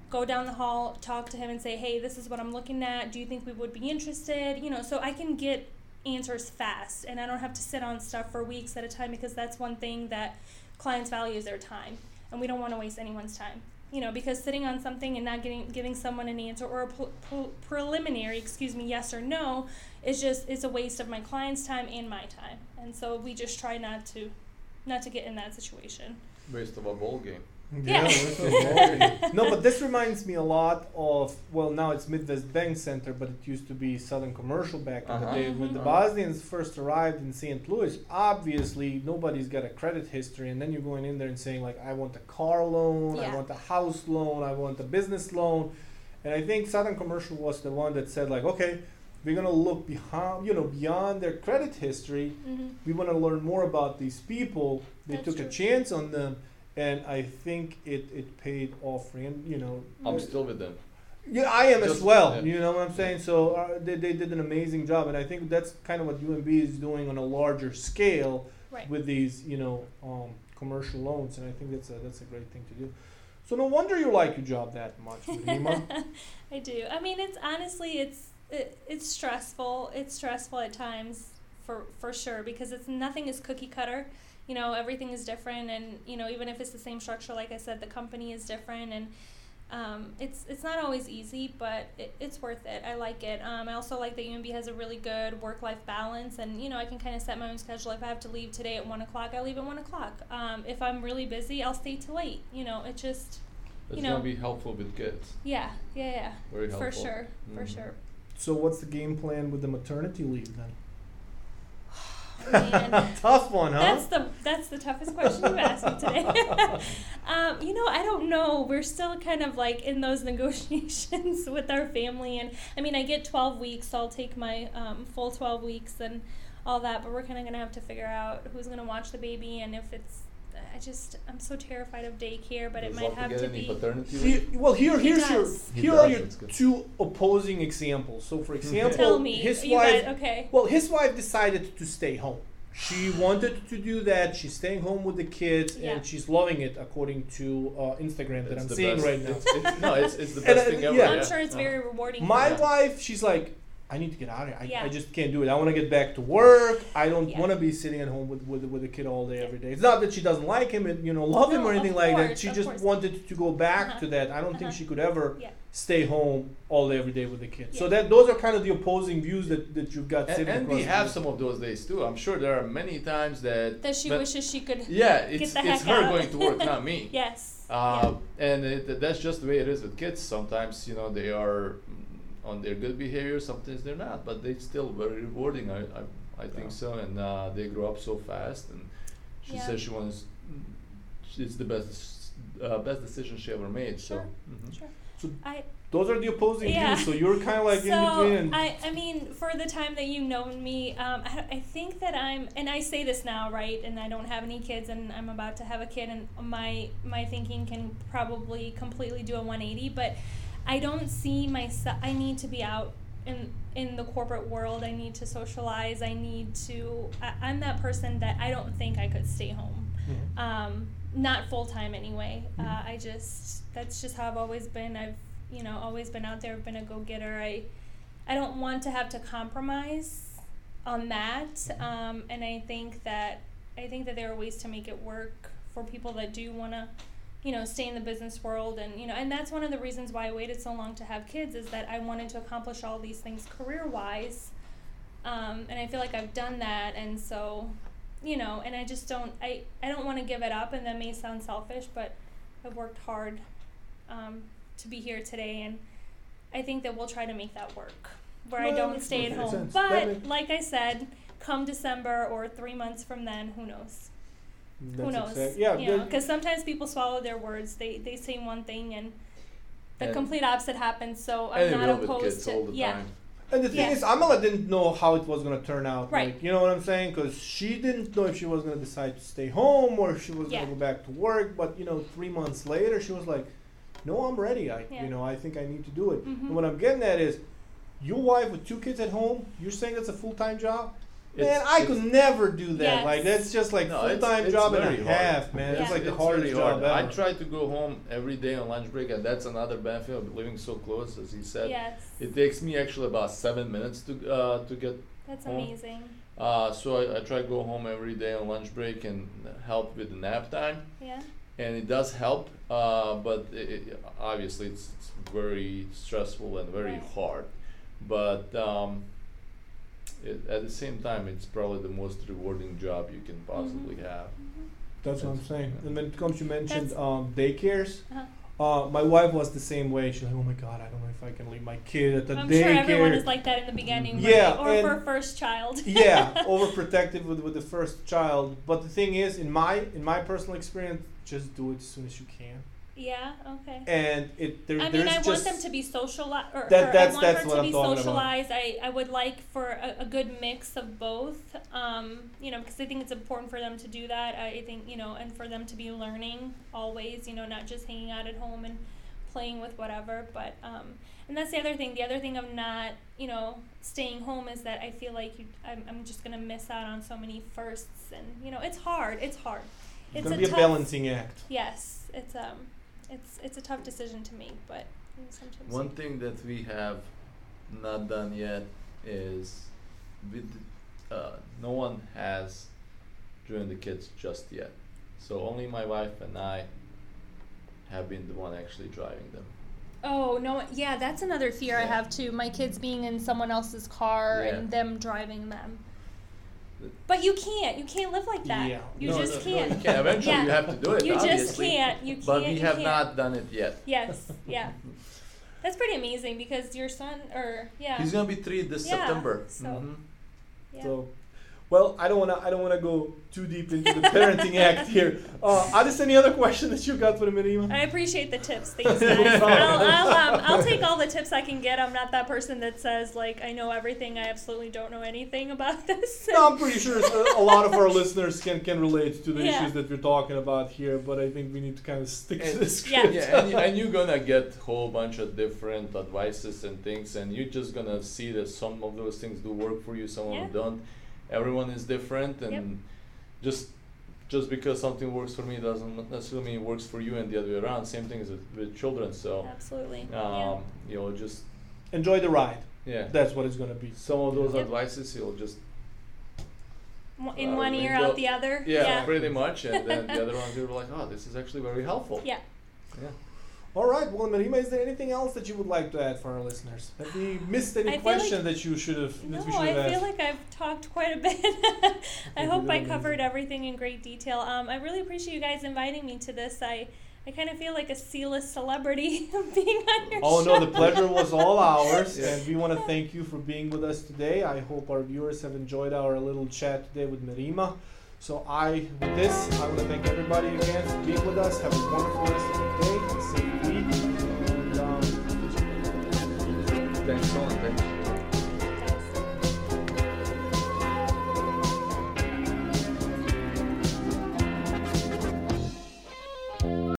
[0.09, 2.81] Go down the hall, talk to him, and say, "Hey, this is what I'm looking
[2.83, 3.11] at.
[3.11, 5.69] Do you think we would be interested?" You know, so I can get
[6.05, 9.11] answers fast and I don't have to sit on stuff for weeks at a time
[9.11, 10.37] because that's one thing that
[10.77, 11.97] clients value is their time
[12.31, 15.25] and we don't want to waste anyone's time you know because sitting on something and
[15.25, 19.21] not getting giving someone an answer or a pre- pre- preliminary excuse me yes or
[19.21, 19.67] no
[20.05, 23.33] is just it's a waste of my client's time and my time and so we
[23.33, 24.29] just try not to
[24.85, 26.15] not to get in that situation
[26.51, 27.43] Waste of a ball game.
[27.75, 28.03] Yeah.
[28.03, 29.36] that's what I'm wondering.
[29.36, 33.27] no, but this reminds me a lot of well, now it's Midwest Bank Center, but
[33.30, 35.36] it used to be Southern Commercial back in the Uh-huh.
[35.36, 35.49] day.
[35.51, 35.80] When the.
[35.80, 37.67] Bosnians first arrived in St.
[37.67, 41.62] Louis, obviously nobody's got a credit history, and then you're going in there and saying
[41.62, 45.34] like, I want a car loan, I want a house loan, I want a business
[45.34, 45.71] loan,
[46.23, 48.80] and I think Southern Commercial was the one that said like, okay,
[49.25, 52.67] we're gonna look behind, you know, beyond their credit history mm-hmm.
[52.86, 54.84] we want to learn more about these people.
[55.06, 55.45] They That's took true.
[55.47, 56.38] a chance on them,
[56.77, 59.13] and I think it, it paid off.
[59.15, 60.75] And you know, I'm still with them.
[61.29, 62.35] yeah, I am as well.
[62.35, 62.41] yeah.
[62.53, 63.19] You know what I'm saying?
[63.19, 66.23] So uh, they, they did an amazing job, and I think that's kind of what
[66.23, 71.37] UMB is doing on a larger scale right with these, you know, um, commercial loans,
[71.37, 72.93] and I think that's a that's a great thing to do.
[73.49, 75.81] So no wonder you like your job that much, Rima.
[76.51, 76.83] I do.
[76.91, 79.91] I mean, it's honestly, it's it, it's stressful.
[79.95, 81.29] It's stressful at times,
[81.65, 84.05] for for sure, because it's nothing is cookie cutter.
[84.47, 87.51] You know, everything is different, and you know, even if it's the same structure, like
[87.51, 89.07] I said, the company is different, and
[89.69, 92.81] um, it's it's not always easy, but it, it's worth it.
[92.86, 93.41] I like it.
[93.43, 96.69] Um, I also like that UMB has a really good work life balance, and you
[96.69, 97.91] know, I can kind of set my own schedule.
[97.91, 100.21] If I have to leave today at one o'clock, I leave at one o'clock.
[100.31, 102.39] Um, if I'm really busy, I'll stay till late.
[102.53, 103.39] You know, it just
[103.89, 105.33] It's You gonna know- be helpful with kids.
[105.43, 106.91] yeah, yeah, yeah, Very helpful.
[106.91, 107.73] for sure, for Mhm.
[107.73, 107.93] sure.
[108.38, 110.71] so what's the game plan with the maternity leave then?
[113.21, 113.79] Tough one, huh?
[113.79, 116.25] that's the that's the toughest question you asked me today.
[117.27, 118.65] um, you know, I don't know.
[118.67, 123.03] We're still kind of like in those negotiations with our family, and I mean, I
[123.03, 126.21] get twelve weeks, so I'll take my um, full twelve weeks and
[126.65, 127.03] all that.
[127.03, 129.75] But we're kind of gonna have to figure out who's gonna watch the baby, and
[129.75, 130.26] if it's.
[130.75, 133.65] I just I'm so terrified of daycare, but it might have to be.
[133.65, 135.71] paternity well, here, He here's your, does.
[135.73, 138.25] He here does, are your two opposing examples.
[138.25, 140.47] So, for example, Tell me, his wife, guys, okay?
[140.51, 142.38] well, his wife decided to stay home.
[142.73, 144.36] She wanted to do that.
[144.36, 145.93] She's staying home with the kids, Yeah.
[145.93, 149.06] and she's loving it, according to uh, Instagram that It's I'm seeing best.
[149.08, 149.32] right now.
[149.32, 150.95] It's, it's, no, it's, it's the And, best uh, thing ever.
[150.95, 151.10] yeah.
[151.10, 152.23] I'm sure it's very rewarding.
[152.23, 153.56] My wife, she's like,
[153.89, 154.58] I need to get out of here.
[154.60, 154.84] I, Yeah.
[154.84, 155.47] I just can't do it.
[155.50, 156.82] I want to get back to work.
[156.93, 157.39] I don't Yeah.
[157.39, 159.71] want to be sitting at home with, with with a kid all day every day.
[159.71, 161.95] It's not that she doesn't like him and you know love him or of anything
[161.95, 162.38] like that.
[162.38, 162.82] She just course.
[162.82, 164.00] wanted to go back Uh-huh.
[164.02, 164.32] to that.
[164.32, 164.71] I don't think Uh-huh.
[164.80, 165.52] she could ever Yeah.
[165.71, 167.78] stay home all day every day with the kids.
[167.80, 170.67] So that those are kind of the opposing views that, that you've got And, and
[170.67, 172.04] we have some of those days too.
[172.04, 173.82] I'm sure there are many times that.
[173.84, 174.82] that she that- wishes she could.
[174.89, 176.12] Yeah, it's the it's heck her out.
[176.12, 176.97] going to work, not me.
[177.13, 177.65] Yes.
[177.69, 180.19] Uh, And it, that's just the way it is with kids.
[180.21, 181.78] Sometimes you know they are
[182.47, 183.39] on their good behavior.
[183.39, 185.69] Sometimes they're not, but they're still very rewarding.
[185.69, 186.01] I I,
[186.45, 186.81] I think Yeah.
[186.81, 188.69] so, and uh, they grow up so fast.
[188.71, 188.81] And
[189.45, 189.65] she Yeah.
[189.67, 190.25] says she wants.
[191.38, 192.31] It's the best
[192.62, 193.99] uh, best decision she ever made.
[193.99, 194.25] Sure.
[194.25, 194.51] So.
[194.53, 194.79] mhm.
[194.79, 194.88] Sure.
[195.21, 196.95] So I those are the opposing Yeah.
[196.95, 197.05] views.
[197.05, 198.38] So you're kind of like so in between.
[198.38, 202.01] And I, I mean, for the time that you've known me, um, I, I think
[202.01, 203.79] that I'm, and I say this now, right?
[203.86, 206.89] And I don't have any kids, and I'm about to have a kid, and my
[207.05, 209.89] my thinking can probably completely do a 180.
[209.89, 210.12] But
[210.67, 211.97] I don't see myself.
[212.03, 212.93] I need to be out
[213.25, 214.84] in in the corporate world.
[214.84, 216.01] I need to socialize.
[216.01, 217.10] I need to.
[217.21, 219.91] I, I'm that person that I don't think I could stay home.
[220.10, 220.39] Mhm.
[220.41, 222.43] Um, not full time anyway.
[222.60, 222.86] Uh, Mhm.
[222.86, 224.95] I just that's just how I've always been.
[224.97, 225.15] I've
[225.49, 227.39] you know, always been out there, been a go getter.
[227.41, 227.63] I,
[228.27, 230.25] I don't want to have to compromise
[230.86, 231.56] on that.
[231.80, 233.39] Um, and I think that
[233.77, 236.73] I think that there are ways to make it work for people that do want
[236.73, 236.89] to,
[237.47, 238.77] you know, stay in the business world.
[238.77, 241.05] And you know, and that's one of the reasons why I waited so long to
[241.05, 244.51] have kids is that I wanted to accomplish all these things career wise.
[245.23, 247.69] Um, and I feel like I've done that, and so,
[248.21, 249.31] you know, and I just don't.
[249.41, 252.15] I I don't want to give it up, and that may sound selfish, but
[252.65, 253.39] I've worked hard
[254.10, 254.43] um,
[254.79, 255.79] to be here today, and
[256.53, 258.10] I think that we'll try to make that work,
[258.49, 259.51] where I don't stay at home.
[259.51, 259.73] sense.
[259.73, 261.07] But like I said,
[261.39, 264.10] come December or three months from then, who knows?
[264.79, 265.29] Who That's knows?
[265.31, 267.75] exact- yeah, you know, because sometimes people swallow their words.
[267.75, 269.11] They they say one thing and
[269.99, 271.23] the And- complete opposite happens.
[271.23, 272.93] So I'm not opposed to yeah.
[272.93, 273.05] time.
[273.49, 273.91] And the thing Yeah.
[273.91, 276.11] is, Amala didn't know how it was gonna turn out.
[276.11, 276.33] Right.
[276.33, 277.13] Like, you know what I'm saying?
[277.15, 280.33] Because she didn't know if she was gonna decide to stay home or if she
[280.33, 280.59] was Yeah.
[280.65, 281.55] gonna go back to work.
[281.55, 283.45] But you know, three months later, she was like,
[284.03, 284.69] "No, I'm ready.
[284.69, 285.03] I, Yeah.
[285.03, 286.41] you know, I think I need to do it." Mhm.
[286.47, 287.39] And what I'm getting at is,
[288.01, 289.45] your wife with two kids at home.
[289.61, 290.93] You're saying that's a full time job.
[291.38, 292.84] Man, I could never do that.
[292.84, 293.06] Yes.
[293.06, 295.15] Like that's just like No, full time job and a very hard.
[295.17, 295.76] half, man.
[295.76, 295.82] Yeah.
[295.84, 296.84] It's like the It's hardest really job hard.
[296.84, 296.93] ever.
[297.10, 300.36] I try to go home every day on lunch break, and that's another benefit of
[300.36, 301.69] living so close, as he said.
[301.69, 304.95] Yes, It takes me actually about seven minutes to uh, to get.
[305.28, 305.58] that's home.
[305.58, 306.04] amazing.
[306.38, 309.28] Uh, so I, I try to go home every day on lunch break and
[309.65, 311.19] help with the nap time, Yeah,
[311.58, 312.50] and it does help.
[312.69, 317.04] Uh, but it, it, obviously, it's, it's very stressful and very Right.
[317.15, 317.45] hard.
[318.08, 319.04] But um,
[320.23, 324.06] it, at the same time, it's probably the most rewarding job you can possibly Mm-hmm.
[324.06, 324.27] have.
[325.03, 325.73] That's what I'm saying.
[325.86, 328.01] And when it comes, you mentioned That's- um, daycares.
[328.12, 328.25] uh-huh.
[328.60, 330.12] Uh, my wife was the same way.
[330.12, 332.25] She's like, "Oh my god, I don't know if I can leave my kid at
[332.25, 332.39] the daycare.
[332.39, 334.17] I'm sure everyone is like that in the beginning.
[334.17, 334.60] Yeah, right?
[334.60, 335.80] or and- for first child.
[335.86, 338.58] yeah, overprotective with with the first child.
[338.65, 342.08] But the thing is, in my in my personal experience, just do it as soon
[342.08, 342.63] as you can.
[342.97, 343.33] Yeah.
[343.62, 343.81] Okay.
[343.88, 346.47] And it there, I mean, I want them to be socialized.
[346.53, 347.97] Or, That- or that's- I want that's her to I'm be talking about.
[347.97, 348.51] socialized.
[348.51, 351.55] I, I would like for a, a good mix of both.
[351.73, 354.36] Um, you know, because I think it's important for them to do that.
[354.36, 357.27] I think you know, and for them to be learning always.
[357.27, 358.77] You know, not just hanging out at home and
[359.31, 360.25] playing with whatever.
[360.33, 360.95] But um,
[361.27, 361.93] and that's the other thing.
[361.95, 365.45] The other thing of not you know staying home is that I feel like you,
[365.65, 369.19] I'm, I'm just gonna miss out on so many firsts, and you know, it's hard.
[369.21, 369.62] It's hard.
[370.13, 371.39] it's gonna a be a tough, balancing act.
[371.49, 372.57] Yes, it's um,
[373.09, 374.85] it's it's a tough decision to make, but
[375.29, 375.71] sometimes.
[375.73, 377.01] One thing that we have
[377.81, 378.63] not done yet
[379.05, 379.65] is
[380.31, 380.49] with
[381.11, 382.67] uh, no one has
[383.45, 384.71] driven the kids just yet.
[385.19, 386.65] So only my wife and I
[387.89, 389.45] have been the one actually driving them.
[390.03, 390.63] Oh no!
[390.73, 392.31] Yeah, that's another fear I have too.
[392.31, 394.55] My kids being in someone else's car Yeah.
[394.55, 395.79] and them driving them.
[397.07, 397.77] The- But you can't.
[397.77, 398.69] You can't live like that.
[398.69, 398.79] Yeah.
[398.99, 399.71] You No, just no, no, can't.
[399.71, 399.99] you can't.
[399.99, 400.43] Eventually, Yeah.
[400.43, 401.05] you have to do it.
[401.05, 402.03] You just can't.
[402.03, 402.83] You But can't, But we you have can't.
[402.83, 403.77] not done it yet.
[403.85, 404.31] Yes.
[404.47, 404.71] Yeah.
[405.63, 407.97] That's pretty amazing because your son, or yeah.
[407.97, 409.43] He's gonna be three this Yeah, September.
[409.49, 409.95] so- Mhm.
[410.73, 410.83] yeah.
[410.83, 411.07] So,
[411.69, 415.19] well, I don't wanna I don't wanna go too deep into the parenting act here.
[415.43, 417.69] Uh, are there any other question that you got for the Marima?
[417.71, 418.73] I appreciate the tips.
[418.77, 419.41] Thanks, guys.
[419.41, 421.77] I'll, I'll, um, I'll take all the tips I can get.
[421.80, 424.17] I'm not that person that says like I know everything.
[424.17, 426.27] I absolutely don't know anything about this.
[426.32, 429.43] No, I'm pretty sure a, a lot of our listeners can, can relate to the
[429.43, 429.62] Yeah.
[429.62, 432.43] issues that we're talking about here, but I think we need to kind of stick
[432.45, 433.13] to the script.
[433.13, 433.30] Yeah.
[433.30, 437.15] yeah, and, you- and you're gonna get a whole bunch of different advices and things,
[437.17, 440.27] and you're just gonna see that some of those things do work for you, some
[440.27, 440.82] of them don't.
[441.31, 442.63] Everyone is different, and Yep.
[443.43, 443.67] just
[444.29, 447.37] just because something works for me doesn't necessarily mean it works for you, and the
[447.39, 447.85] other way around.
[447.85, 449.13] Same thing is with, with children.
[449.13, 450.05] So, Absolutely.
[450.13, 451.43] um, you know, just
[451.93, 452.57] Enjoy the ride.
[452.85, 453.91] yeah, That's what it's gonna be.
[453.95, 454.65] some of those Yep.
[454.65, 455.57] advices you'll just.
[457.37, 458.63] In uh, one ear, out the other.
[458.67, 459.05] yeah, Yeah.
[459.05, 462.21] pretty much, and then the other ones you're like, oh, this is actually very helpful.
[462.23, 462.39] Yeah.
[463.01, 463.07] Yeah.
[463.77, 466.31] All right, well, Marima, is there anything else that you would like to add for
[466.31, 466.89] our listeners?
[466.97, 469.61] Have we missed any I question like- that you should have No, that we should
[469.61, 469.93] have I asked?
[469.93, 471.37] feel like I've talked quite a bit.
[472.35, 472.87] I hope did I amazing.
[472.87, 474.39] covered everything in great detail.
[474.39, 476.57] Um, I really appreciate you guys inviting me to this.
[476.63, 476.87] I,
[477.27, 480.55] I kind of feel like a C-list celebrity being on your Oh show.
[480.55, 482.29] Oh no, the pleasure was all ours, Yeah.
[482.33, 484.41] and we want to thank you for being with us today.
[484.43, 487.75] I hope our viewers have enjoyed our little chat today with Marima.
[488.19, 491.61] So I, with this, I want to thank everybody again for being with us.
[491.61, 493.46] Have a wonderful rest of the day,
[497.09, 497.49] and Colin.
[497.59, 497.87] Thanks.